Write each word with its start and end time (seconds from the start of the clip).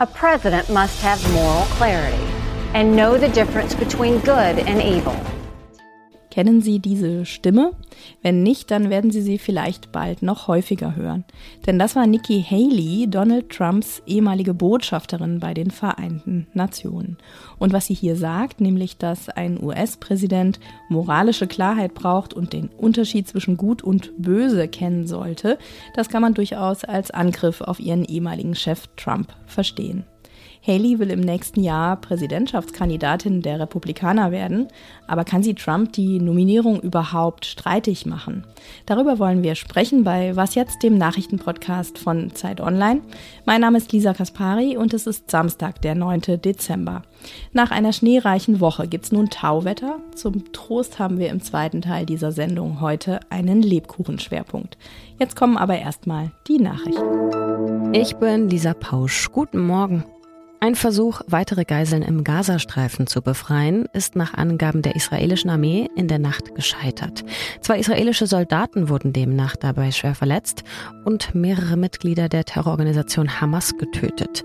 A 0.00 0.06
president 0.06 0.70
must 0.70 1.02
have 1.02 1.22
moral 1.34 1.66
clarity 1.76 2.24
and 2.72 2.96
know 2.96 3.18
the 3.18 3.28
difference 3.28 3.74
between 3.74 4.18
good 4.20 4.58
and 4.60 4.80
evil. 4.80 5.14
Kennen 6.30 6.62
Sie 6.62 6.78
diese 6.78 7.26
Stimme? 7.26 7.72
Wenn 8.22 8.42
nicht, 8.42 8.70
dann 8.70 8.88
werden 8.88 9.10
Sie 9.10 9.20
sie 9.20 9.38
vielleicht 9.38 9.90
bald 9.90 10.22
noch 10.22 10.46
häufiger 10.46 10.94
hören. 10.94 11.24
Denn 11.66 11.78
das 11.78 11.96
war 11.96 12.06
Nikki 12.06 12.44
Haley, 12.48 13.08
Donald 13.08 13.50
Trumps 13.50 14.00
ehemalige 14.06 14.54
Botschafterin 14.54 15.40
bei 15.40 15.54
den 15.54 15.70
Vereinten 15.70 16.46
Nationen. 16.54 17.18
Und 17.58 17.72
was 17.72 17.86
sie 17.86 17.94
hier 17.94 18.16
sagt, 18.16 18.60
nämlich, 18.60 18.96
dass 18.96 19.28
ein 19.28 19.62
US-Präsident 19.62 20.60
moralische 20.88 21.46
Klarheit 21.46 21.94
braucht 21.94 22.32
und 22.32 22.52
den 22.52 22.68
Unterschied 22.68 23.26
zwischen 23.26 23.56
Gut 23.56 23.82
und 23.82 24.12
Böse 24.16 24.68
kennen 24.68 25.06
sollte, 25.06 25.58
das 25.94 26.08
kann 26.08 26.22
man 26.22 26.34
durchaus 26.34 26.84
als 26.84 27.10
Angriff 27.10 27.60
auf 27.60 27.80
ihren 27.80 28.04
ehemaligen 28.04 28.54
Chef 28.54 28.86
Trump 28.96 29.34
verstehen. 29.46 30.04
Haley 30.66 30.98
will 30.98 31.10
im 31.10 31.20
nächsten 31.20 31.62
Jahr 31.62 31.96
Präsidentschaftskandidatin 31.96 33.40
der 33.40 33.60
Republikaner 33.60 34.30
werden, 34.30 34.68
aber 35.06 35.24
kann 35.24 35.42
sie 35.42 35.54
Trump 35.54 35.94
die 35.94 36.20
Nominierung 36.20 36.80
überhaupt 36.80 37.46
streitig 37.46 38.04
machen? 38.04 38.44
Darüber 38.84 39.18
wollen 39.18 39.42
wir 39.42 39.54
sprechen 39.54 40.04
bei 40.04 40.36
Was 40.36 40.54
jetzt, 40.54 40.82
dem 40.82 40.98
Nachrichtenpodcast 40.98 41.98
von 41.98 42.34
Zeit 42.34 42.60
Online. 42.60 43.00
Mein 43.46 43.62
Name 43.62 43.78
ist 43.78 43.90
Lisa 43.92 44.12
Kaspari 44.12 44.76
und 44.76 44.92
es 44.92 45.06
ist 45.06 45.30
Samstag, 45.30 45.80
der 45.80 45.94
9. 45.94 46.42
Dezember. 46.44 47.02
Nach 47.52 47.70
einer 47.70 47.94
schneereichen 47.94 48.60
Woche 48.60 48.86
gibt's 48.86 49.12
nun 49.12 49.30
Tauwetter. 49.30 49.98
Zum 50.14 50.52
Trost 50.52 50.98
haben 50.98 51.18
wir 51.18 51.30
im 51.30 51.40
zweiten 51.40 51.80
Teil 51.80 52.04
dieser 52.04 52.32
Sendung 52.32 52.82
heute 52.82 53.20
einen 53.30 53.62
Lebkuchenschwerpunkt. 53.62 54.76
Jetzt 55.18 55.36
kommen 55.36 55.56
aber 55.56 55.78
erstmal 55.78 56.32
die 56.48 56.58
Nachrichten. 56.58 57.94
Ich 57.94 58.16
bin 58.16 58.50
Lisa 58.50 58.74
Pausch. 58.74 59.30
Guten 59.32 59.58
Morgen. 59.58 60.04
Ein 60.62 60.74
Versuch, 60.74 61.22
weitere 61.26 61.64
Geiseln 61.64 62.02
im 62.02 62.22
Gazastreifen 62.22 63.06
zu 63.06 63.22
befreien, 63.22 63.86
ist 63.94 64.14
nach 64.14 64.34
Angaben 64.34 64.82
der 64.82 64.94
israelischen 64.94 65.48
Armee 65.48 65.88
in 65.96 66.06
der 66.06 66.18
Nacht 66.18 66.54
gescheitert. 66.54 67.24
Zwei 67.62 67.78
israelische 67.78 68.26
Soldaten 68.26 68.90
wurden 68.90 69.14
demnach 69.14 69.56
dabei 69.56 69.90
schwer 69.90 70.14
verletzt 70.14 70.62
und 71.06 71.34
mehrere 71.34 71.78
Mitglieder 71.78 72.28
der 72.28 72.44
Terrororganisation 72.44 73.40
Hamas 73.40 73.78
getötet. 73.78 74.44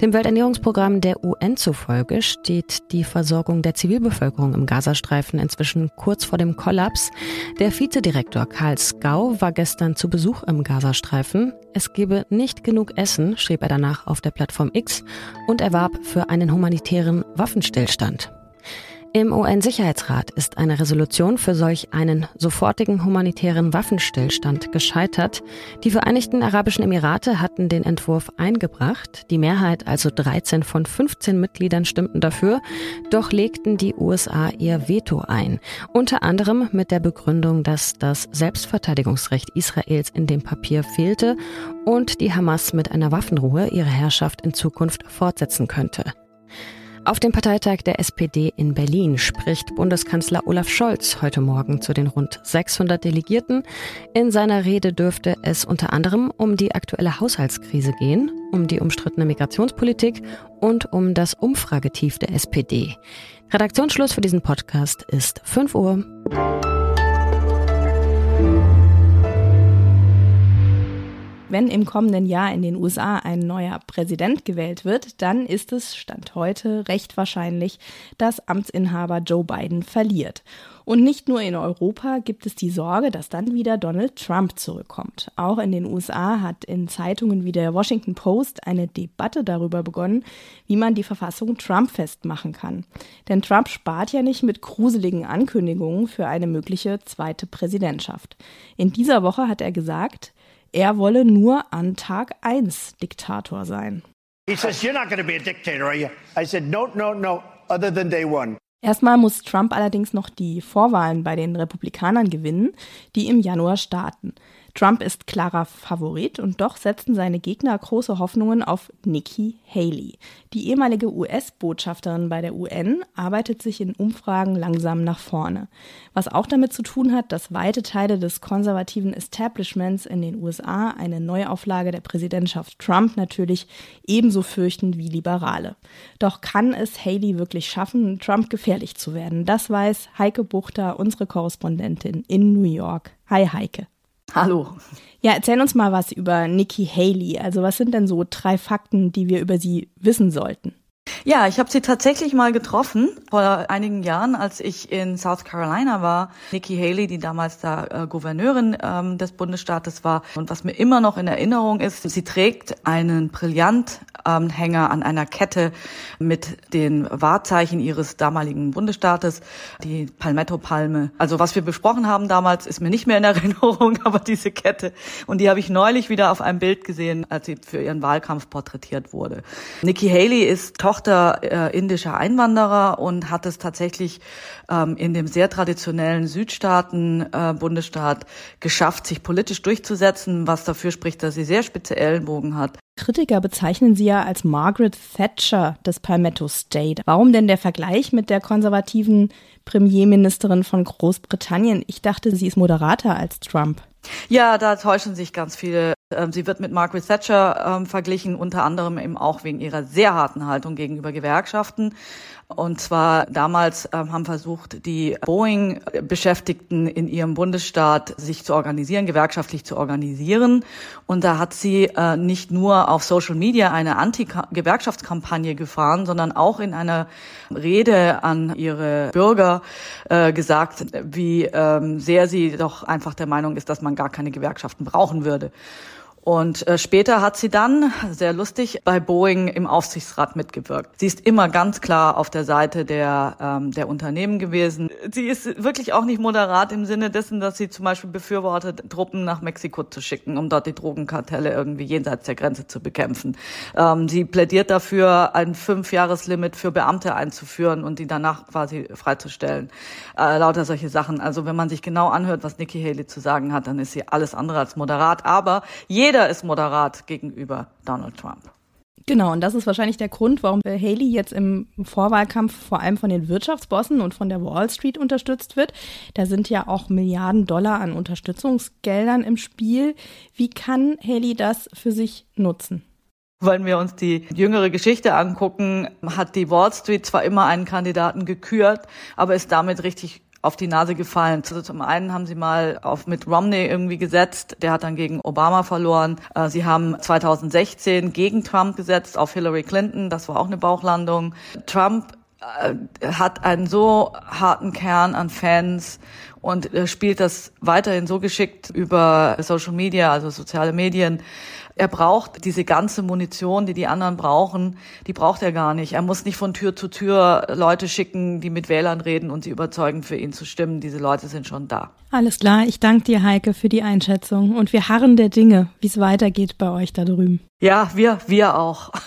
Dem 0.00 0.12
Welternährungsprogramm 0.12 1.00
der 1.00 1.24
UN 1.24 1.56
zufolge 1.56 2.20
steht 2.20 2.92
die 2.92 3.02
Versorgung 3.02 3.62
der 3.62 3.74
Zivilbevölkerung 3.74 4.54
im 4.54 4.66
Gazastreifen 4.66 5.40
inzwischen 5.40 5.90
kurz 5.96 6.24
vor 6.24 6.38
dem 6.38 6.56
Kollaps. 6.56 7.10
Der 7.58 7.72
Vizedirektor 7.72 8.46
Karl 8.46 8.76
Skau 8.76 9.40
war 9.40 9.52
gestern 9.52 9.96
zu 9.96 10.10
Besuch 10.10 10.42
im 10.42 10.62
Gazastreifen. 10.62 11.54
Es 11.72 11.94
gebe 11.94 12.26
nicht 12.28 12.62
genug 12.62 12.98
Essen, 12.98 13.38
schrieb 13.38 13.62
er 13.62 13.68
danach 13.68 14.06
auf 14.06 14.20
der 14.20 14.32
Plattform 14.32 14.70
X 14.74 15.02
und 15.46 15.55
erwarb 15.60 15.98
für 16.02 16.28
einen 16.30 16.52
humanitären 16.52 17.24
Waffenstillstand. 17.34 18.35
Im 19.16 19.32
UN-Sicherheitsrat 19.32 20.30
ist 20.32 20.58
eine 20.58 20.78
Resolution 20.78 21.38
für 21.38 21.54
solch 21.54 21.88
einen 21.94 22.26
sofortigen 22.36 23.02
humanitären 23.02 23.72
Waffenstillstand 23.72 24.72
gescheitert. 24.72 25.42
Die 25.84 25.90
Vereinigten 25.90 26.42
Arabischen 26.42 26.84
Emirate 26.84 27.40
hatten 27.40 27.70
den 27.70 27.82
Entwurf 27.82 28.30
eingebracht. 28.36 29.30
Die 29.30 29.38
Mehrheit, 29.38 29.86
also 29.86 30.10
13 30.14 30.62
von 30.62 30.84
15 30.84 31.40
Mitgliedern, 31.40 31.86
stimmten 31.86 32.20
dafür. 32.20 32.60
Doch 33.08 33.32
legten 33.32 33.78
die 33.78 33.94
USA 33.94 34.50
ihr 34.50 34.86
Veto 34.86 35.20
ein. 35.20 35.60
Unter 35.94 36.22
anderem 36.22 36.68
mit 36.72 36.90
der 36.90 37.00
Begründung, 37.00 37.62
dass 37.62 37.94
das 37.94 38.28
Selbstverteidigungsrecht 38.32 39.48
Israels 39.54 40.10
in 40.10 40.26
dem 40.26 40.42
Papier 40.42 40.84
fehlte 40.84 41.38
und 41.86 42.20
die 42.20 42.34
Hamas 42.34 42.74
mit 42.74 42.92
einer 42.92 43.12
Waffenruhe 43.12 43.68
ihre 43.68 43.88
Herrschaft 43.88 44.42
in 44.42 44.52
Zukunft 44.52 45.10
fortsetzen 45.10 45.68
könnte. 45.68 46.04
Auf 47.06 47.20
dem 47.20 47.30
Parteitag 47.30 47.82
der 47.84 48.00
SPD 48.00 48.52
in 48.56 48.74
Berlin 48.74 49.16
spricht 49.16 49.76
Bundeskanzler 49.76 50.44
Olaf 50.44 50.68
Scholz 50.68 51.22
heute 51.22 51.40
Morgen 51.40 51.80
zu 51.80 51.94
den 51.94 52.08
rund 52.08 52.40
600 52.42 53.04
Delegierten. 53.04 53.62
In 54.12 54.32
seiner 54.32 54.64
Rede 54.64 54.92
dürfte 54.92 55.36
es 55.42 55.64
unter 55.64 55.92
anderem 55.92 56.32
um 56.36 56.56
die 56.56 56.74
aktuelle 56.74 57.20
Haushaltskrise 57.20 57.92
gehen, 57.92 58.32
um 58.50 58.66
die 58.66 58.80
umstrittene 58.80 59.24
Migrationspolitik 59.24 60.20
und 60.60 60.92
um 60.92 61.14
das 61.14 61.34
Umfragetief 61.34 62.18
der 62.18 62.34
SPD. 62.34 62.96
Redaktionsschluss 63.52 64.12
für 64.12 64.20
diesen 64.20 64.40
Podcast 64.40 65.02
ist 65.08 65.40
5 65.44 65.76
Uhr. 65.76 66.75
Wenn 71.48 71.68
im 71.68 71.84
kommenden 71.84 72.26
Jahr 72.26 72.52
in 72.52 72.62
den 72.62 72.74
USA 72.74 73.18
ein 73.18 73.38
neuer 73.38 73.78
Präsident 73.86 74.44
gewählt 74.44 74.84
wird, 74.84 75.22
dann 75.22 75.46
ist 75.46 75.72
es, 75.72 75.94
Stand 75.94 76.34
heute, 76.34 76.88
recht 76.88 77.16
wahrscheinlich, 77.16 77.78
dass 78.18 78.48
Amtsinhaber 78.48 79.18
Joe 79.18 79.44
Biden 79.44 79.84
verliert. 79.84 80.42
Und 80.84 81.04
nicht 81.04 81.28
nur 81.28 81.40
in 81.40 81.54
Europa 81.54 82.18
gibt 82.18 82.46
es 82.46 82.56
die 82.56 82.70
Sorge, 82.70 83.12
dass 83.12 83.28
dann 83.28 83.54
wieder 83.54 83.78
Donald 83.78 84.16
Trump 84.16 84.58
zurückkommt. 84.58 85.30
Auch 85.36 85.58
in 85.58 85.70
den 85.70 85.84
USA 85.84 86.40
hat 86.40 86.64
in 86.64 86.88
Zeitungen 86.88 87.44
wie 87.44 87.52
der 87.52 87.74
Washington 87.74 88.16
Post 88.16 88.66
eine 88.66 88.88
Debatte 88.88 89.44
darüber 89.44 89.84
begonnen, 89.84 90.24
wie 90.66 90.76
man 90.76 90.96
die 90.96 91.04
Verfassung 91.04 91.56
Trump 91.58 91.92
festmachen 91.92 92.52
kann. 92.52 92.84
Denn 93.28 93.40
Trump 93.40 93.68
spart 93.68 94.12
ja 94.12 94.22
nicht 94.22 94.42
mit 94.42 94.62
gruseligen 94.62 95.24
Ankündigungen 95.24 96.08
für 96.08 96.26
eine 96.26 96.48
mögliche 96.48 96.98
zweite 97.04 97.46
Präsidentschaft. 97.46 98.36
In 98.76 98.92
dieser 98.92 99.22
Woche 99.22 99.46
hat 99.46 99.60
er 99.60 99.70
gesagt, 99.70 100.32
er 100.72 100.98
wolle 100.98 101.24
nur 101.24 101.64
an 101.72 101.96
Tag 101.96 102.34
1 102.42 102.96
Diktator 103.02 103.64
sein. 103.64 104.02
He 104.48 104.56
says, 104.56 104.82
you're 104.82 104.92
not 104.92 105.08
going 105.08 105.18
to 105.18 105.24
be 105.24 105.36
a 105.36 105.40
dictator, 105.40 105.86
are 105.86 105.96
you? 105.96 106.08
I 106.36 106.44
said, 106.46 106.64
no, 106.64 106.88
no, 106.94 107.12
no, 107.12 107.42
other 107.68 107.92
than 107.92 108.10
day 108.10 108.24
one. 108.24 108.58
Erstmal 108.80 109.16
muss 109.16 109.42
Trump 109.42 109.72
allerdings 109.72 110.12
noch 110.12 110.28
die 110.28 110.60
Vorwahlen 110.60 111.24
bei 111.24 111.34
den 111.34 111.56
Republikanern 111.56 112.30
gewinnen, 112.30 112.72
die 113.16 113.26
im 113.26 113.40
Januar 113.40 113.76
starten. 113.76 114.34
Trump 114.76 115.02
ist 115.02 115.26
klarer 115.26 115.64
Favorit 115.64 116.38
und 116.38 116.60
doch 116.60 116.76
setzen 116.76 117.14
seine 117.14 117.38
Gegner 117.38 117.76
große 117.78 118.18
Hoffnungen 118.18 118.62
auf 118.62 118.92
Nikki 119.06 119.56
Haley. 119.74 120.18
Die 120.52 120.68
ehemalige 120.68 121.10
US-Botschafterin 121.10 122.28
bei 122.28 122.42
der 122.42 122.54
UN 122.54 123.02
arbeitet 123.14 123.62
sich 123.62 123.80
in 123.80 123.94
Umfragen 123.94 124.54
langsam 124.54 125.02
nach 125.02 125.18
vorne. 125.18 125.68
Was 126.12 126.28
auch 126.28 126.46
damit 126.46 126.74
zu 126.74 126.82
tun 126.82 127.14
hat, 127.14 127.32
dass 127.32 127.54
weite 127.54 127.82
Teile 127.82 128.18
des 128.18 128.42
konservativen 128.42 129.14
Establishments 129.14 130.04
in 130.04 130.20
den 130.20 130.42
USA 130.42 130.90
eine 130.90 131.20
Neuauflage 131.20 131.90
der 131.90 132.02
Präsidentschaft 132.02 132.78
Trump 132.78 133.16
natürlich 133.16 133.68
ebenso 134.06 134.42
fürchten 134.42 134.98
wie 134.98 135.08
Liberale. 135.08 135.76
Doch 136.18 136.42
kann 136.42 136.74
es 136.74 137.02
Haley 137.02 137.38
wirklich 137.38 137.70
schaffen, 137.70 138.18
Trump 138.18 138.50
gefährlich 138.50 138.96
zu 138.96 139.14
werden? 139.14 139.46
Das 139.46 139.70
weiß 139.70 140.10
Heike 140.18 140.44
Buchter, 140.44 140.98
unsere 140.98 141.26
Korrespondentin 141.26 142.24
in 142.28 142.52
New 142.52 142.70
York. 142.70 143.12
Hi 143.30 143.46
Heike. 143.46 143.86
Hallo. 144.34 144.76
Ja, 145.20 145.32
erzähl 145.32 145.60
uns 145.60 145.74
mal 145.74 145.92
was 145.92 146.12
über 146.12 146.46
Nikki 146.46 146.86
Haley. 146.86 147.38
Also 147.38 147.62
was 147.62 147.76
sind 147.76 147.92
denn 147.94 148.06
so 148.06 148.24
drei 148.28 148.58
Fakten, 148.58 149.12
die 149.12 149.28
wir 149.28 149.40
über 149.40 149.58
sie 149.58 149.90
wissen 149.96 150.30
sollten? 150.30 150.74
Ja, 151.24 151.46
ich 151.46 151.58
habe 151.58 151.70
sie 151.70 151.80
tatsächlich 151.80 152.34
mal 152.34 152.52
getroffen 152.52 153.08
vor 153.30 153.66
einigen 153.68 154.02
Jahren, 154.02 154.34
als 154.34 154.60
ich 154.60 154.92
in 154.92 155.16
South 155.16 155.44
Carolina 155.44 156.02
war. 156.02 156.30
Nikki 156.52 156.76
Haley, 156.76 157.06
die 157.06 157.18
damals 157.18 157.58
da 157.58 157.86
äh, 157.86 158.06
Gouverneurin 158.06 158.76
ähm, 158.82 159.18
des 159.18 159.32
Bundesstaates 159.32 160.04
war. 160.04 160.22
Und 160.34 160.50
was 160.50 160.64
mir 160.64 160.72
immer 160.72 161.00
noch 161.00 161.16
in 161.16 161.26
Erinnerung 161.26 161.80
ist, 161.80 162.08
sie 162.08 162.24
trägt 162.24 162.86
einen 162.86 163.30
Brillanthänger 164.26 164.90
an 164.90 165.02
einer 165.02 165.26
Kette 165.26 165.72
mit 166.18 166.72
den 166.72 167.06
Wahrzeichen 167.10 167.80
ihres 167.80 168.16
damaligen 168.16 168.72
Bundesstaates, 168.72 169.40
die 169.82 170.06
Palmetto-Palme. 170.06 171.10
Also 171.18 171.38
was 171.38 171.54
wir 171.54 171.62
besprochen 171.62 172.06
haben 172.06 172.28
damals, 172.28 172.66
ist 172.66 172.80
mir 172.80 172.90
nicht 172.90 173.06
mehr 173.06 173.18
in 173.18 173.24
Erinnerung, 173.24 173.98
aber 174.04 174.18
diese 174.18 174.50
Kette. 174.50 174.92
Und 175.26 175.40
die 175.40 175.48
habe 175.48 175.60
ich 175.60 175.70
neulich 175.70 176.08
wieder 176.10 176.32
auf 176.32 176.40
einem 176.40 176.58
Bild 176.58 176.84
gesehen, 176.84 177.26
als 177.30 177.46
sie 177.46 177.56
für 177.64 177.80
ihren 177.82 178.02
Wahlkampf 178.02 178.50
porträtiert 178.50 179.12
wurde. 179.12 179.42
Nikki 179.82 180.08
Haley 180.08 180.42
ist 180.42 180.78
Tochter 180.78 181.40
äh, 181.42 181.76
indischer 181.76 182.16
Einwanderer 182.16 182.98
und 182.98 183.30
hat 183.30 183.46
es 183.46 183.58
tatsächlich 183.58 184.20
ähm, 184.68 184.96
in 184.96 185.14
dem 185.14 185.28
sehr 185.28 185.48
traditionellen 185.48 186.26
Südstaaten-Bundesstaat 186.26 188.24
äh, 188.24 188.26
geschafft, 188.60 189.06
sich 189.06 189.22
politisch 189.22 189.62
durchzusetzen, 189.62 190.46
was 190.46 190.64
dafür 190.64 190.90
spricht, 190.90 191.22
dass 191.22 191.34
sie 191.34 191.44
sehr 191.44 191.62
spitze 191.62 191.96
Ellenbogen 191.96 192.56
hat. 192.56 192.78
Kritiker 192.96 193.40
bezeichnen 193.40 193.94
sie 193.94 194.06
ja 194.06 194.24
als 194.24 194.42
Margaret 194.42 194.96
Thatcher 195.16 195.76
des 195.84 196.00
Palmetto 196.00 196.48
State. 196.48 197.02
Warum 197.04 197.32
denn 197.32 197.46
der 197.46 197.58
Vergleich 197.58 198.12
mit 198.12 198.30
der 198.30 198.40
konservativen 198.40 199.30
Premierministerin 199.64 200.64
von 200.64 200.82
Großbritannien? 200.82 201.84
Ich 201.86 202.00
dachte, 202.00 202.34
sie 202.34 202.46
ist 202.46 202.56
moderater 202.56 203.14
als 203.14 203.38
Trump. 203.40 203.82
Ja, 204.28 204.56
da 204.56 204.76
täuschen 204.76 205.14
sich 205.14 205.32
ganz 205.32 205.56
viele 205.56 205.94
sie 206.30 206.46
wird 206.46 206.60
mit 206.60 206.70
Margaret 206.70 207.04
Thatcher 207.04 207.78
ähm, 207.78 207.86
verglichen, 207.86 208.36
unter 208.36 208.62
anderem 208.62 208.96
eben 208.96 209.18
auch 209.18 209.42
wegen 209.42 209.58
ihrer 209.58 209.82
sehr 209.82 210.14
harten 210.14 210.46
Haltung 210.46 210.76
gegenüber 210.76 211.10
Gewerkschaften. 211.10 211.96
Und 212.46 212.80
zwar 212.80 213.26
damals 213.26 213.88
ähm, 213.92 214.12
haben 214.12 214.24
versucht, 214.24 214.86
die 214.86 215.16
Boeing-Beschäftigten 215.26 216.86
in 216.86 217.08
ihrem 217.08 217.34
Bundesstaat 217.34 218.14
sich 218.18 218.44
zu 218.44 218.54
organisieren, 218.54 219.04
gewerkschaftlich 219.06 219.64
zu 219.64 219.76
organisieren. 219.76 220.64
Und 221.06 221.24
da 221.24 221.38
hat 221.38 221.54
sie 221.54 221.86
äh, 221.86 222.16
nicht 222.16 222.52
nur 222.52 222.88
auf 222.88 223.02
Social 223.02 223.34
Media 223.34 223.72
eine 223.72 223.96
Anti-Gewerkschaftskampagne 223.96 225.56
gefahren, 225.56 226.06
sondern 226.06 226.30
auch 226.30 226.60
in 226.60 226.72
einer 226.72 227.08
Rede 227.50 228.22
an 228.22 228.54
ihre 228.54 229.10
Bürger 229.12 229.62
äh, 230.08 230.32
gesagt, 230.32 230.86
wie 231.02 231.46
ähm, 231.46 231.98
sehr 231.98 232.28
sie 232.28 232.56
doch 232.56 232.84
einfach 232.84 233.14
der 233.14 233.26
Meinung 233.26 233.56
ist, 233.56 233.68
dass 233.68 233.82
man 233.82 233.96
gar 233.96 234.08
keine 234.08 234.30
Gewerkschaften 234.30 234.84
brauchen 234.84 235.24
würde. 235.24 235.50
Und 236.26 236.66
äh, 236.66 236.76
später 236.76 237.20
hat 237.20 237.36
sie 237.36 237.50
dann, 237.50 237.92
sehr 238.10 238.32
lustig, 238.32 238.80
bei 238.84 238.98
Boeing 238.98 239.46
im 239.46 239.68
Aufsichtsrat 239.68 240.34
mitgewirkt. 240.34 240.98
Sie 240.98 241.06
ist 241.06 241.20
immer 241.20 241.48
ganz 241.48 241.80
klar 241.80 242.16
auf 242.16 242.30
der 242.30 242.42
Seite 242.42 242.84
der, 242.84 243.36
ähm, 243.40 243.70
der 243.70 243.88
Unternehmen 243.88 244.40
gewesen. 244.40 244.90
Sie 245.08 245.28
ist 245.28 245.62
wirklich 245.62 245.92
auch 245.92 246.04
nicht 246.04 246.20
moderat 246.20 246.72
im 246.72 246.84
Sinne 246.84 247.10
dessen, 247.10 247.38
dass 247.38 247.56
sie 247.56 247.70
zum 247.70 247.84
Beispiel 247.84 248.10
befürwortet, 248.10 248.90
Truppen 248.90 249.22
nach 249.22 249.40
Mexiko 249.40 249.84
zu 249.84 250.00
schicken, 250.00 250.36
um 250.36 250.48
dort 250.48 250.66
die 250.66 250.74
Drogenkartelle 250.74 251.52
irgendwie 251.52 251.84
jenseits 251.84 252.26
der 252.26 252.34
Grenze 252.34 252.66
zu 252.66 252.80
bekämpfen. 252.80 253.36
Ähm, 253.76 254.08
sie 254.08 254.24
plädiert 254.24 254.70
dafür, 254.70 255.36
ein 255.36 255.54
Fünfjahreslimit 255.54 256.56
für 256.56 256.72
Beamte 256.72 257.14
einzuführen 257.14 257.84
und 257.84 258.00
die 258.00 258.08
danach 258.08 258.48
quasi 258.48 258.88
freizustellen. 258.92 259.70
Äh, 260.18 260.38
lauter 260.38 260.64
solche 260.64 260.88
Sachen. 260.88 261.20
Also 261.20 261.46
wenn 261.46 261.54
man 261.54 261.68
sich 261.68 261.82
genau 261.82 262.08
anhört, 262.08 262.42
was 262.42 262.58
Nikki 262.58 262.82
Haley 262.82 263.06
zu 263.06 263.20
sagen 263.20 263.52
hat, 263.52 263.68
dann 263.68 263.78
ist 263.78 263.92
sie 263.92 264.08
alles 264.08 264.34
andere 264.34 264.58
als 264.58 264.74
moderat. 264.74 265.24
Aber 265.24 265.62
jeder 265.86 266.15
jeder 266.16 266.30
ist 266.30 266.44
moderat 266.44 267.06
gegenüber 267.06 267.66
Donald 267.84 268.16
Trump. 268.16 268.50
Genau, 269.04 269.32
und 269.32 269.42
das 269.42 269.54
ist 269.54 269.66
wahrscheinlich 269.66 269.98
der 269.98 270.08
Grund, 270.08 270.42
warum 270.42 270.62
Haley 270.66 271.10
jetzt 271.10 271.30
im 271.34 271.68
Vorwahlkampf 271.82 272.56
vor 272.56 272.80
allem 272.80 272.96
von 272.96 273.10
den 273.10 273.28
Wirtschaftsbossen 273.28 274.00
und 274.00 274.14
von 274.14 274.30
der 274.30 274.42
Wall 274.42 274.70
Street 274.70 274.96
unterstützt 274.96 275.58
wird. 275.58 275.74
Da 276.14 276.24
sind 276.24 276.48
ja 276.48 276.68
auch 276.68 276.88
Milliarden 276.88 277.44
Dollar 277.44 277.82
an 277.82 277.92
Unterstützungsgeldern 277.92 279.24
im 279.24 279.36
Spiel. 279.36 279.94
Wie 280.34 280.48
kann 280.48 280.96
Haley 281.06 281.34
das 281.34 281.68
für 281.74 281.92
sich 281.92 282.24
nutzen? 282.34 282.82
Wenn 283.40 283.66
wir 283.66 283.76
uns 283.76 283.94
die 283.94 284.24
jüngere 284.34 284.70
Geschichte 284.70 285.14
angucken, 285.14 285.90
hat 286.06 286.34
die 286.34 286.48
Wall 286.48 286.72
Street 286.72 287.04
zwar 287.04 287.24
immer 287.24 287.44
einen 287.44 287.66
Kandidaten 287.66 288.24
gekürt, 288.24 288.86
aber 289.16 289.34
ist 289.34 289.52
damit 289.52 289.82
richtig 289.82 290.22
auf 290.42 290.56
die 290.56 290.68
Nase 290.68 290.94
gefallen. 290.94 291.42
Also 291.44 291.62
zum 291.62 291.82
einen 291.82 292.12
haben 292.12 292.26
sie 292.26 292.34
mal 292.34 292.78
auf 292.82 293.06
mit 293.06 293.26
Romney 293.26 293.66
irgendwie 293.66 293.98
gesetzt, 293.98 294.56
der 294.62 294.72
hat 294.72 294.82
dann 294.82 294.96
gegen 294.96 295.20
Obama 295.20 295.62
verloren. 295.62 296.16
Äh, 296.34 296.48
sie 296.48 296.64
haben 296.64 297.00
2016 297.00 298.12
gegen 298.12 298.44
Trump 298.44 298.76
gesetzt 298.76 299.18
auf 299.18 299.32
Hillary 299.32 299.62
Clinton, 299.62 300.10
das 300.10 300.28
war 300.28 300.38
auch 300.38 300.46
eine 300.46 300.56
Bauchlandung. 300.56 301.34
Trump 301.66 302.12
äh, 302.40 302.74
hat 303.06 303.44
einen 303.44 303.66
so 303.66 304.12
harten 304.26 304.72
Kern 304.72 305.14
an 305.14 305.30
Fans 305.30 305.98
und 306.40 306.70
spielt 306.84 307.18
das 307.18 307.52
weiterhin 307.60 308.06
so 308.06 308.20
geschickt 308.20 308.70
über 308.70 309.36
Social 309.40 309.72
Media, 309.72 310.12
also 310.12 310.30
soziale 310.30 310.72
Medien, 310.72 311.20
er 311.78 311.88
braucht 311.88 312.46
diese 312.46 312.64
ganze 312.64 313.02
Munition, 313.02 313.66
die 313.66 313.74
die 313.74 313.86
anderen 313.86 314.16
brauchen, 314.16 314.78
die 315.06 315.12
braucht 315.12 315.42
er 315.42 315.52
gar 315.52 315.74
nicht. 315.74 315.92
Er 315.92 316.00
muss 316.00 316.24
nicht 316.24 316.38
von 316.38 316.54
Tür 316.54 316.74
zu 316.74 316.88
Tür 316.88 317.48
Leute 317.54 317.86
schicken, 317.86 318.40
die 318.40 318.48
mit 318.48 318.70
Wählern 318.70 319.02
reden 319.02 319.30
und 319.30 319.44
sie 319.44 319.50
überzeugen, 319.50 320.02
für 320.02 320.16
ihn 320.16 320.32
zu 320.32 320.46
stimmen. 320.46 320.80
Diese 320.80 320.96
Leute 320.96 321.28
sind 321.28 321.46
schon 321.46 321.68
da. 321.68 321.90
Alles 322.10 322.38
klar, 322.38 322.64
ich 322.66 322.80
danke 322.80 323.04
dir, 323.04 323.22
Heike, 323.22 323.52
für 323.52 323.68
die 323.68 323.82
Einschätzung 323.82 324.56
und 324.56 324.72
wir 324.72 324.88
harren 324.88 325.16
der 325.16 325.28
Dinge, 325.28 325.68
wie 325.80 325.88
es 325.88 326.00
weitergeht 326.00 326.56
bei 326.56 326.70
euch 326.70 326.94
da 326.94 327.04
drüben. 327.04 327.40
Ja, 327.60 327.90
wir, 327.94 328.20
wir 328.26 328.58
auch. 328.58 328.90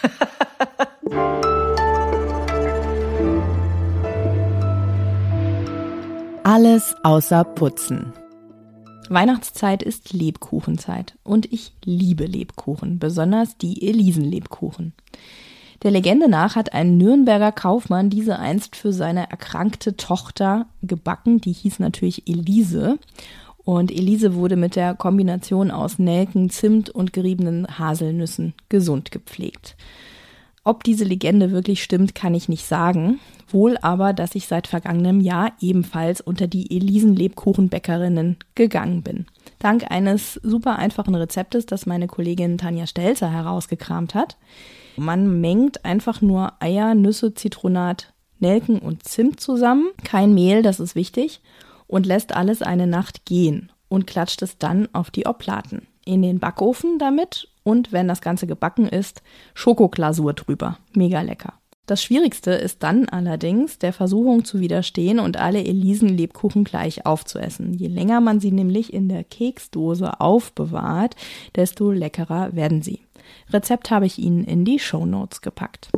Alles 6.43 6.95
außer 7.03 7.43
Putzen. 7.43 8.13
Weihnachtszeit 9.09 9.83
ist 9.83 10.13
Lebkuchenzeit 10.13 11.15
und 11.23 11.51
ich 11.51 11.73
liebe 11.83 12.25
Lebkuchen, 12.25 12.99
besonders 12.99 13.57
die 13.57 13.87
Elisenlebkuchen. 13.87 14.93
Der 15.83 15.91
Legende 15.91 16.29
nach 16.29 16.55
hat 16.55 16.73
ein 16.73 16.97
Nürnberger 16.97 17.51
Kaufmann 17.51 18.09
diese 18.09 18.37
einst 18.37 18.75
für 18.75 18.91
seine 18.91 19.29
erkrankte 19.29 19.95
Tochter 19.95 20.67
gebacken, 20.81 21.39
die 21.39 21.53
hieß 21.53 21.79
natürlich 21.79 22.27
Elise. 22.27 22.99
Und 23.63 23.91
Elise 23.91 24.35
wurde 24.35 24.55
mit 24.55 24.75
der 24.75 24.93
Kombination 24.93 25.71
aus 25.71 25.99
Nelken, 25.99 26.49
Zimt 26.49 26.89
und 26.89 27.13
geriebenen 27.13 27.79
Haselnüssen 27.79 28.53
gesund 28.67 29.11
gepflegt. 29.11 29.75
Ob 30.69 30.83
diese 30.83 31.03
Legende 31.03 31.49
wirklich 31.49 31.81
stimmt, 31.81 32.13
kann 32.13 32.35
ich 32.35 32.47
nicht 32.47 32.63
sagen. 32.63 33.19
Wohl 33.47 33.79
aber, 33.81 34.13
dass 34.13 34.35
ich 34.35 34.45
seit 34.45 34.67
vergangenem 34.67 35.19
Jahr 35.19 35.51
ebenfalls 35.61 36.21
unter 36.21 36.45
die 36.45 36.71
Elisen-Lebkuchenbäckerinnen 36.77 38.37
gegangen 38.53 39.01
bin. 39.01 39.25
Dank 39.57 39.89
eines 39.89 40.35
super 40.35 40.75
einfachen 40.75 41.15
Rezeptes, 41.15 41.65
das 41.65 41.87
meine 41.87 42.05
Kollegin 42.05 42.59
Tanja 42.59 42.85
Stelzer 42.85 43.31
herausgekramt 43.31 44.13
hat. 44.13 44.37
Man 44.95 45.41
mengt 45.41 45.85
einfach 45.85 46.21
nur 46.21 46.53
Eier, 46.59 46.93
Nüsse, 46.93 47.33
Zitronat, 47.33 48.13
Nelken 48.37 48.77
und 48.77 49.05
Zimt 49.05 49.39
zusammen. 49.39 49.89
Kein 50.03 50.35
Mehl, 50.35 50.61
das 50.61 50.79
ist 50.79 50.93
wichtig. 50.93 51.41
Und 51.87 52.05
lässt 52.05 52.35
alles 52.35 52.61
eine 52.61 52.85
Nacht 52.85 53.25
gehen 53.25 53.71
und 53.87 54.05
klatscht 54.05 54.43
es 54.43 54.59
dann 54.59 54.87
auf 54.93 55.09
die 55.09 55.25
Oblaten. 55.25 55.87
In 56.05 56.21
den 56.21 56.37
Backofen 56.37 56.99
damit 56.99 57.47
und 57.69 57.91
wenn 57.91 58.07
das 58.07 58.21
Ganze 58.21 58.47
gebacken 58.47 58.87
ist, 58.87 59.21
Schokoglasur 59.53 60.33
drüber. 60.33 60.77
Mega 60.93 61.21
lecker. 61.21 61.53
Das 61.85 62.03
Schwierigste 62.03 62.51
ist 62.51 62.83
dann 62.83 63.09
allerdings, 63.09 63.79
der 63.79 63.93
Versuchung 63.93 64.45
zu 64.45 64.59
widerstehen 64.59 65.19
und 65.19 65.37
alle 65.37 65.63
Elisen-Lebkuchen 65.63 66.63
gleich 66.63 67.05
aufzuessen. 67.07 67.73
Je 67.73 67.87
länger 67.87 68.21
man 68.21 68.39
sie 68.39 68.51
nämlich 68.51 68.93
in 68.93 69.09
der 69.09 69.23
Keksdose 69.23 70.19
aufbewahrt, 70.19 71.15
desto 71.55 71.91
leckerer 71.91 72.55
werden 72.55 72.83
sie. 72.83 73.01
Rezept 73.51 73.89
habe 73.89 74.05
ich 74.05 74.19
Ihnen 74.19 74.43
in 74.43 74.65
die 74.65 74.79
Show 74.79 75.05
Notes 75.05 75.41
gepackt. 75.41 75.89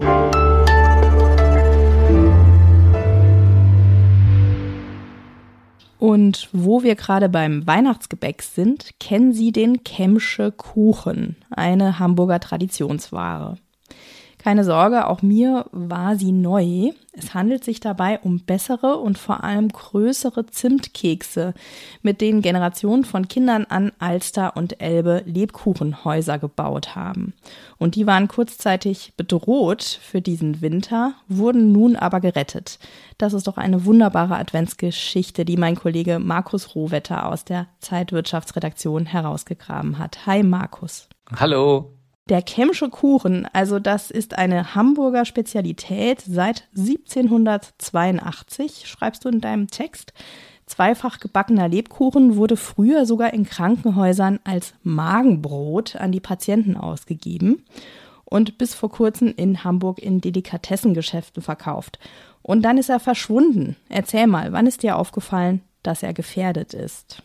Und 6.02 6.50
wo 6.52 6.82
wir 6.82 6.96
gerade 6.96 7.30
beim 7.30 7.68
Weihnachtsgebäck 7.68 8.42
sind, 8.42 9.00
kennen 9.00 9.34
Sie 9.34 9.52
den 9.52 9.84
Kemsche 9.84 10.52
Kuchen, 10.52 11.36
eine 11.52 12.00
Hamburger 12.00 12.40
Traditionsware. 12.40 13.58
Keine 14.42 14.64
Sorge, 14.64 15.08
auch 15.08 15.22
mir 15.22 15.68
war 15.72 16.16
sie 16.16 16.32
neu. 16.32 16.94
Es 17.12 17.36
handelt 17.36 17.64
sich 17.64 17.80
dabei 17.80 18.18
um 18.22 18.40
bessere 18.40 18.98
und 18.98 19.20
vor 19.20 19.44
allem 19.44 19.68
größere 19.68 20.48
Zimtkekse, 20.48 21.54
mit 22.02 22.22
denen 22.22 22.42
Generationen 22.42 23.04
von 23.04 23.28
Kindern 23.28 23.66
an 23.66 23.92
Alster 24.00 24.58
und 24.58 24.82
Elbe 24.82 25.22
Lebkuchenhäuser 25.28 26.40
gebaut 26.40 26.96
haben. 26.96 27.34
Und 27.78 27.94
die 27.94 28.08
waren 28.08 28.28
kurzzeitig 28.28 29.14
bedroht 29.16 29.84
für 29.84 30.22
diesen 30.22 30.60
Winter, 30.62 31.14
wurden 31.28 31.72
nun 31.72 31.96
aber 31.96 32.20
gerettet. 32.20 32.80
Das 33.20 33.34
ist 33.34 33.46
doch 33.46 33.58
eine 33.58 33.86
wunderbare 33.86 34.38
Adventsgeschichte, 34.38 35.46
die 35.46 35.58
mein 35.58 35.76
Kollege 35.76 36.18
Markus 36.18 36.74
Rohwetter 36.74 37.28
aus 37.28 37.46
der 37.46 37.68
Zeitwirtschaftsredaktion 37.80 39.06
herausgegraben 39.06 40.00
hat. 40.00 40.26
Hi 40.26 40.42
Markus. 40.42 41.10
Hallo. 41.32 42.01
Der 42.30 42.42
Kemsche 42.42 42.90
Kuchen, 42.90 43.46
also 43.52 43.80
das 43.80 44.10
ist 44.12 44.38
eine 44.38 44.76
Hamburger 44.76 45.26
Spezialität 45.26 46.22
seit 46.22 46.70
1782, 46.78 48.88
schreibst 48.88 49.26
du 49.26 49.30
in 49.30 49.42
deinem 49.42 49.68
Text. 49.68 50.14
Zweifach 50.68 51.20
gebackener 51.20 51.68
Lebkuchen 51.68 52.38
wurde 52.38 52.56
früher 52.56 53.06
sogar 53.06 53.34
in 53.34 53.44
Krankenhäusern 53.44 54.40
als 54.46 54.74
Magenbrot 54.84 55.98
an 55.98 56.14
die 56.14 56.22
Patienten 56.22 56.78
ausgegeben 56.78 57.66
und 58.24 58.58
bis 58.58 58.74
vor 58.76 58.90
kurzem 58.90 59.34
in 59.36 59.66
Hamburg 59.66 60.00
in 60.00 60.22
Delikatessengeschäften 60.22 61.44
verkauft. 61.44 62.00
Und 62.42 62.62
dann 62.62 62.78
ist 62.78 62.90
er 62.90 63.02
verschwunden. 63.02 63.76
Erzähl 63.90 64.28
mal, 64.28 64.54
wann 64.54 64.68
ist 64.68 64.84
dir 64.84 64.96
aufgefallen, 64.96 65.60
dass 65.84 66.04
er 66.04 66.14
gefährdet 66.14 66.74
ist? 66.74 67.22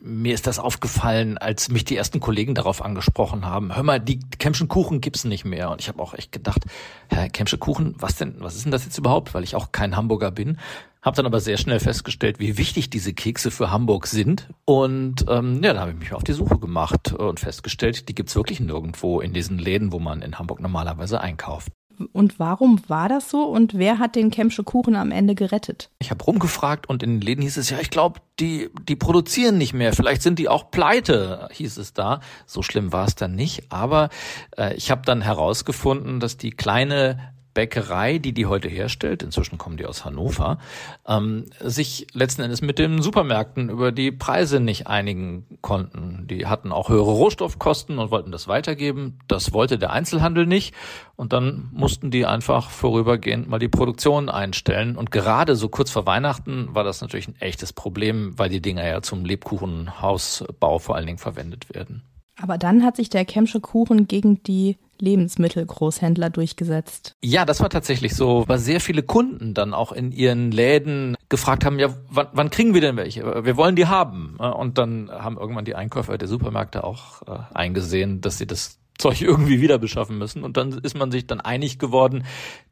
Mir 0.00 0.34
ist 0.34 0.46
das 0.46 0.58
aufgefallen, 0.58 1.38
als 1.38 1.68
mich 1.68 1.84
die 1.84 1.96
ersten 1.96 2.20
Kollegen 2.20 2.54
darauf 2.54 2.82
angesprochen 2.82 3.46
haben. 3.46 3.74
Hör 3.74 3.82
mal, 3.82 4.00
die 4.00 4.20
Kemschen 4.38 4.68
Kuchen 4.68 5.00
gibt's 5.00 5.24
nicht 5.24 5.44
mehr. 5.44 5.70
Und 5.70 5.80
ich 5.80 5.88
habe 5.88 6.02
auch 6.02 6.14
echt 6.14 6.32
gedacht, 6.32 6.64
Herr 7.08 7.28
Kemsche 7.28 7.58
Kuchen, 7.58 7.94
was 7.98 8.16
denn, 8.16 8.36
was 8.38 8.56
ist 8.56 8.64
denn 8.64 8.72
das 8.72 8.84
jetzt 8.84 8.98
überhaupt? 8.98 9.34
Weil 9.34 9.44
ich 9.44 9.54
auch 9.54 9.72
kein 9.72 9.96
Hamburger 9.96 10.30
bin. 10.30 10.58
Hab 11.02 11.14
dann 11.14 11.26
aber 11.26 11.40
sehr 11.40 11.56
schnell 11.56 11.80
festgestellt, 11.80 12.40
wie 12.40 12.58
wichtig 12.58 12.90
diese 12.90 13.14
Kekse 13.14 13.50
für 13.50 13.70
Hamburg 13.70 14.06
sind. 14.06 14.48
Und 14.66 15.24
ähm, 15.28 15.62
ja, 15.62 15.72
da 15.72 15.80
habe 15.80 15.92
ich 15.92 15.98
mich 15.98 16.12
auf 16.12 16.24
die 16.24 16.32
Suche 16.34 16.58
gemacht 16.58 17.12
und 17.12 17.40
festgestellt, 17.40 18.08
die 18.08 18.14
gibt's 18.14 18.36
wirklich 18.36 18.60
nirgendwo 18.60 19.20
in 19.20 19.32
diesen 19.32 19.58
Läden, 19.58 19.92
wo 19.92 19.98
man 19.98 20.20
in 20.20 20.38
Hamburg 20.38 20.60
normalerweise 20.60 21.20
einkauft. 21.20 21.72
Und 22.12 22.38
warum 22.38 22.80
war 22.88 23.08
das 23.08 23.30
so 23.30 23.44
und 23.44 23.76
wer 23.76 23.98
hat 23.98 24.16
den 24.16 24.30
Kempsche 24.30 24.64
Kuchen 24.64 24.96
am 24.96 25.10
Ende 25.10 25.34
gerettet? 25.34 25.90
Ich 25.98 26.10
habe 26.10 26.24
rumgefragt 26.24 26.88
und 26.88 27.02
in 27.02 27.10
den 27.10 27.20
Läden 27.20 27.42
hieß 27.42 27.56
es 27.56 27.70
ja, 27.70 27.78
ich 27.80 27.90
glaube, 27.90 28.20
die, 28.38 28.70
die 28.88 28.96
produzieren 28.96 29.58
nicht 29.58 29.74
mehr. 29.74 29.92
Vielleicht 29.92 30.22
sind 30.22 30.38
die 30.38 30.48
auch 30.48 30.70
pleite, 30.70 31.48
hieß 31.52 31.76
es 31.76 31.92
da. 31.92 32.20
So 32.46 32.62
schlimm 32.62 32.92
war 32.92 33.06
es 33.06 33.14
dann 33.14 33.34
nicht. 33.34 33.70
Aber 33.70 34.08
äh, 34.56 34.74
ich 34.74 34.90
habe 34.90 35.02
dann 35.04 35.20
herausgefunden, 35.20 36.20
dass 36.20 36.36
die 36.36 36.50
kleine 36.50 37.32
Bäckerei, 37.54 38.18
die 38.18 38.32
die 38.32 38.46
heute 38.46 38.68
herstellt, 38.68 39.22
inzwischen 39.22 39.58
kommen 39.58 39.76
die 39.76 39.86
aus 39.86 40.04
Hannover, 40.04 40.58
ähm, 41.06 41.46
sich 41.60 42.06
letzten 42.12 42.42
Endes 42.42 42.62
mit 42.62 42.78
den 42.78 43.02
Supermärkten 43.02 43.68
über 43.68 43.92
die 43.92 44.12
Preise 44.12 44.60
nicht 44.60 44.86
einigen 44.86 45.58
konnten. 45.60 46.26
Die 46.28 46.46
hatten 46.46 46.72
auch 46.72 46.88
höhere 46.88 47.10
Rohstoffkosten 47.10 47.98
und 47.98 48.10
wollten 48.10 48.32
das 48.32 48.48
weitergeben. 48.48 49.18
Das 49.28 49.52
wollte 49.52 49.78
der 49.78 49.90
Einzelhandel 49.92 50.46
nicht. 50.46 50.74
Und 51.16 51.32
dann 51.32 51.68
mussten 51.72 52.10
die 52.10 52.24
einfach 52.24 52.70
vorübergehend 52.70 53.48
mal 53.48 53.58
die 53.58 53.68
Produktion 53.68 54.28
einstellen. 54.28 54.96
Und 54.96 55.10
gerade 55.10 55.56
so 55.56 55.68
kurz 55.68 55.90
vor 55.90 56.06
Weihnachten 56.06 56.74
war 56.74 56.84
das 56.84 57.00
natürlich 57.00 57.28
ein 57.28 57.40
echtes 57.40 57.72
Problem, 57.72 58.38
weil 58.38 58.48
die 58.48 58.62
Dinger 58.62 58.86
ja 58.86 59.02
zum 59.02 59.24
Lebkuchenhausbau 59.24 60.78
vor 60.78 60.96
allen 60.96 61.06
Dingen 61.06 61.18
verwendet 61.18 61.74
werden. 61.74 62.09
Aber 62.40 62.58
dann 62.58 62.84
hat 62.84 62.96
sich 62.96 63.10
der 63.10 63.24
Kemsche 63.24 63.60
Kuchen 63.60 64.08
gegen 64.08 64.42
die 64.42 64.76
Lebensmittelgroßhändler 65.00 66.30
durchgesetzt. 66.30 67.16
Ja, 67.22 67.44
das 67.44 67.60
war 67.60 67.70
tatsächlich 67.70 68.14
so, 68.14 68.44
weil 68.46 68.58
sehr 68.58 68.80
viele 68.80 69.02
Kunden 69.02 69.54
dann 69.54 69.74
auch 69.74 69.92
in 69.92 70.12
ihren 70.12 70.50
Läden 70.52 71.16
gefragt 71.28 71.64
haben, 71.64 71.78
ja, 71.78 71.94
wann, 72.08 72.28
wann 72.32 72.50
kriegen 72.50 72.74
wir 72.74 72.80
denn 72.80 72.96
welche? 72.96 73.44
Wir 73.44 73.56
wollen 73.56 73.76
die 73.76 73.86
haben. 73.86 74.36
Und 74.36 74.78
dann 74.78 75.10
haben 75.10 75.38
irgendwann 75.38 75.64
die 75.64 75.74
Einkäufer 75.74 76.18
der 76.18 76.28
Supermärkte 76.28 76.84
auch 76.84 77.22
äh, 77.22 77.38
eingesehen, 77.54 78.20
dass 78.20 78.38
sie 78.38 78.46
das 78.46 78.78
Zeug 79.00 79.20
irgendwie 79.22 79.60
wieder 79.60 79.78
beschaffen 79.78 80.18
müssen. 80.18 80.44
Und 80.44 80.56
dann 80.56 80.72
ist 80.72 80.96
man 80.96 81.10
sich 81.10 81.26
dann 81.26 81.40
einig 81.40 81.78
geworden, 81.78 82.24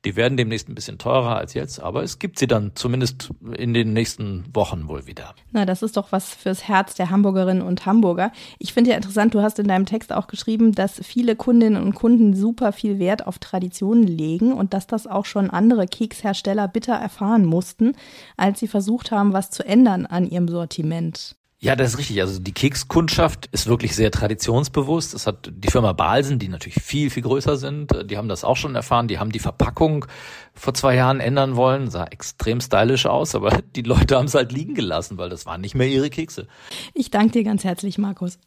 die 0.04 0.16
werden 0.16 0.37
demnächst 0.37 0.68
ein 0.68 0.75
bisschen 0.75 0.99
teurer 0.99 1.37
als 1.37 1.54
jetzt, 1.54 1.80
aber 1.80 2.02
es 2.02 2.18
gibt 2.18 2.38
sie 2.38 2.47
dann 2.47 2.73
zumindest 2.75 3.30
in 3.56 3.75
den 3.75 3.92
nächsten 3.92 4.44
Wochen 4.54 4.88
wohl 4.88 5.06
wieder. 5.06 5.35
Na, 5.50 5.66
das 5.66 5.82
ist 5.82 5.97
doch 5.97 6.12
was 6.12 6.32
fürs 6.32 6.68
Herz 6.68 6.94
der 6.94 7.11
Hamburgerinnen 7.11 7.62
und 7.62 7.87
Hamburger. 7.87 8.30
Ich 8.58 8.73
finde 8.73 8.90
ja 8.90 8.97
interessant, 8.97 9.35
du 9.35 9.42
hast 9.42 9.58
in 9.58 9.66
deinem 9.66 9.87
Text 9.87 10.12
auch 10.12 10.28
geschrieben, 10.28 10.73
dass 10.73 11.00
viele 11.04 11.35
Kundinnen 11.35 11.82
und 11.82 11.94
Kunden 11.94 12.35
super 12.35 12.73
viel 12.73 12.99
Wert 12.99 13.26
auf 13.26 13.38
Traditionen 13.38 14.06
legen 14.06 14.52
und 14.52 14.75
dass 14.75 14.87
das 14.87 15.06
auch 15.06 15.25
schon 15.25 15.50
andere 15.50 15.87
Kekshersteller 15.87 16.68
bitter 16.68 16.94
erfahren 16.94 17.44
mussten, 17.44 17.94
als 18.37 18.61
sie 18.61 18.68
versucht 18.68 19.11
haben, 19.11 19.32
was 19.32 19.50
zu 19.50 19.64
ändern 19.64 20.06
an 20.06 20.26
ihrem 20.28 20.49
Sortiment. 20.49 21.38
Ja, 21.60 21.74
das 21.74 21.90
ist 21.90 21.98
richtig. 21.98 22.20
Also 22.20 22.38
die 22.38 22.52
Kekskundschaft 22.52 23.46
ist 23.46 23.66
wirklich 23.66 23.96
sehr 23.96 24.12
traditionsbewusst. 24.12 25.12
Das 25.12 25.26
hat 25.26 25.50
die 25.52 25.68
Firma 25.68 25.92
Balsen, 25.92 26.38
die 26.38 26.46
natürlich 26.46 26.80
viel, 26.80 27.10
viel 27.10 27.24
größer 27.24 27.56
sind, 27.56 27.90
die 28.08 28.16
haben 28.16 28.28
das 28.28 28.44
auch 28.44 28.56
schon 28.56 28.76
erfahren. 28.76 29.08
Die 29.08 29.18
haben 29.18 29.32
die 29.32 29.40
Verpackung 29.40 30.06
vor 30.54 30.72
zwei 30.74 30.94
Jahren 30.94 31.18
ändern 31.18 31.56
wollen. 31.56 31.90
Sah 31.90 32.04
extrem 32.04 32.60
stylisch 32.60 33.06
aus, 33.06 33.34
aber 33.34 33.60
die 33.76 33.82
Leute 33.82 34.16
haben 34.16 34.26
es 34.26 34.34
halt 34.34 34.52
liegen 34.52 34.74
gelassen, 34.74 35.18
weil 35.18 35.30
das 35.30 35.46
waren 35.46 35.60
nicht 35.60 35.74
mehr 35.74 35.88
ihre 35.88 36.10
Kekse. 36.10 36.46
Ich 36.94 37.10
danke 37.10 37.32
dir 37.32 37.44
ganz 37.44 37.64
herzlich, 37.64 37.98
Markus. 37.98 38.38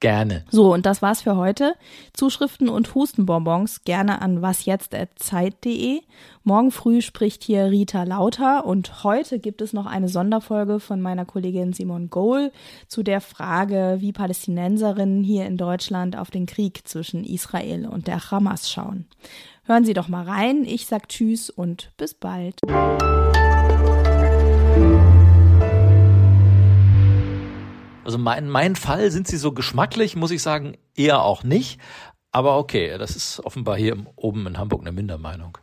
Gerne. 0.00 0.46
So, 0.50 0.72
und 0.72 0.86
das 0.86 1.02
war's 1.02 1.20
für 1.20 1.36
heute. 1.36 1.74
Zuschriften 2.14 2.70
und 2.70 2.94
Hustenbonbons 2.94 3.84
gerne 3.84 4.22
an 4.22 4.40
wasjetzt.zeit.de. 4.40 6.00
Morgen 6.42 6.70
früh 6.70 7.02
spricht 7.02 7.44
hier 7.44 7.66
Rita 7.66 8.04
Lauter 8.04 8.64
und 8.64 9.04
heute 9.04 9.38
gibt 9.38 9.60
es 9.60 9.74
noch 9.74 9.84
eine 9.84 10.08
Sonderfolge 10.08 10.80
von 10.80 11.02
meiner 11.02 11.26
Kollegin 11.26 11.74
Simon 11.74 12.08
Gohl 12.08 12.50
zu 12.88 13.02
der 13.02 13.20
Frage, 13.20 13.98
wie 14.00 14.12
Palästinenserinnen 14.12 15.22
hier 15.22 15.44
in 15.44 15.58
Deutschland 15.58 16.16
auf 16.16 16.30
den 16.30 16.46
Krieg 16.46 16.88
zwischen 16.88 17.22
Israel 17.22 17.86
und 17.86 18.06
der 18.06 18.30
Hamas 18.30 18.70
schauen. 18.70 19.04
Hören 19.64 19.84
Sie 19.84 19.92
doch 19.92 20.08
mal 20.08 20.24
rein. 20.24 20.64
Ich 20.64 20.86
sag 20.86 21.10
Tschüss 21.10 21.50
und 21.50 21.92
bis 21.98 22.14
bald. 22.14 22.58
Also 28.10 28.18
mein, 28.18 28.50
mein 28.50 28.74
Fall 28.74 29.12
sind 29.12 29.28
sie 29.28 29.36
so 29.36 29.52
geschmacklich, 29.52 30.16
muss 30.16 30.32
ich 30.32 30.42
sagen, 30.42 30.76
eher 30.96 31.22
auch 31.22 31.44
nicht. 31.44 31.80
Aber 32.32 32.58
okay, 32.58 32.98
das 32.98 33.14
ist 33.14 33.38
offenbar 33.44 33.76
hier 33.76 34.04
oben 34.16 34.48
in 34.48 34.58
Hamburg 34.58 34.80
eine 34.80 34.90
Mindermeinung. 34.90 35.58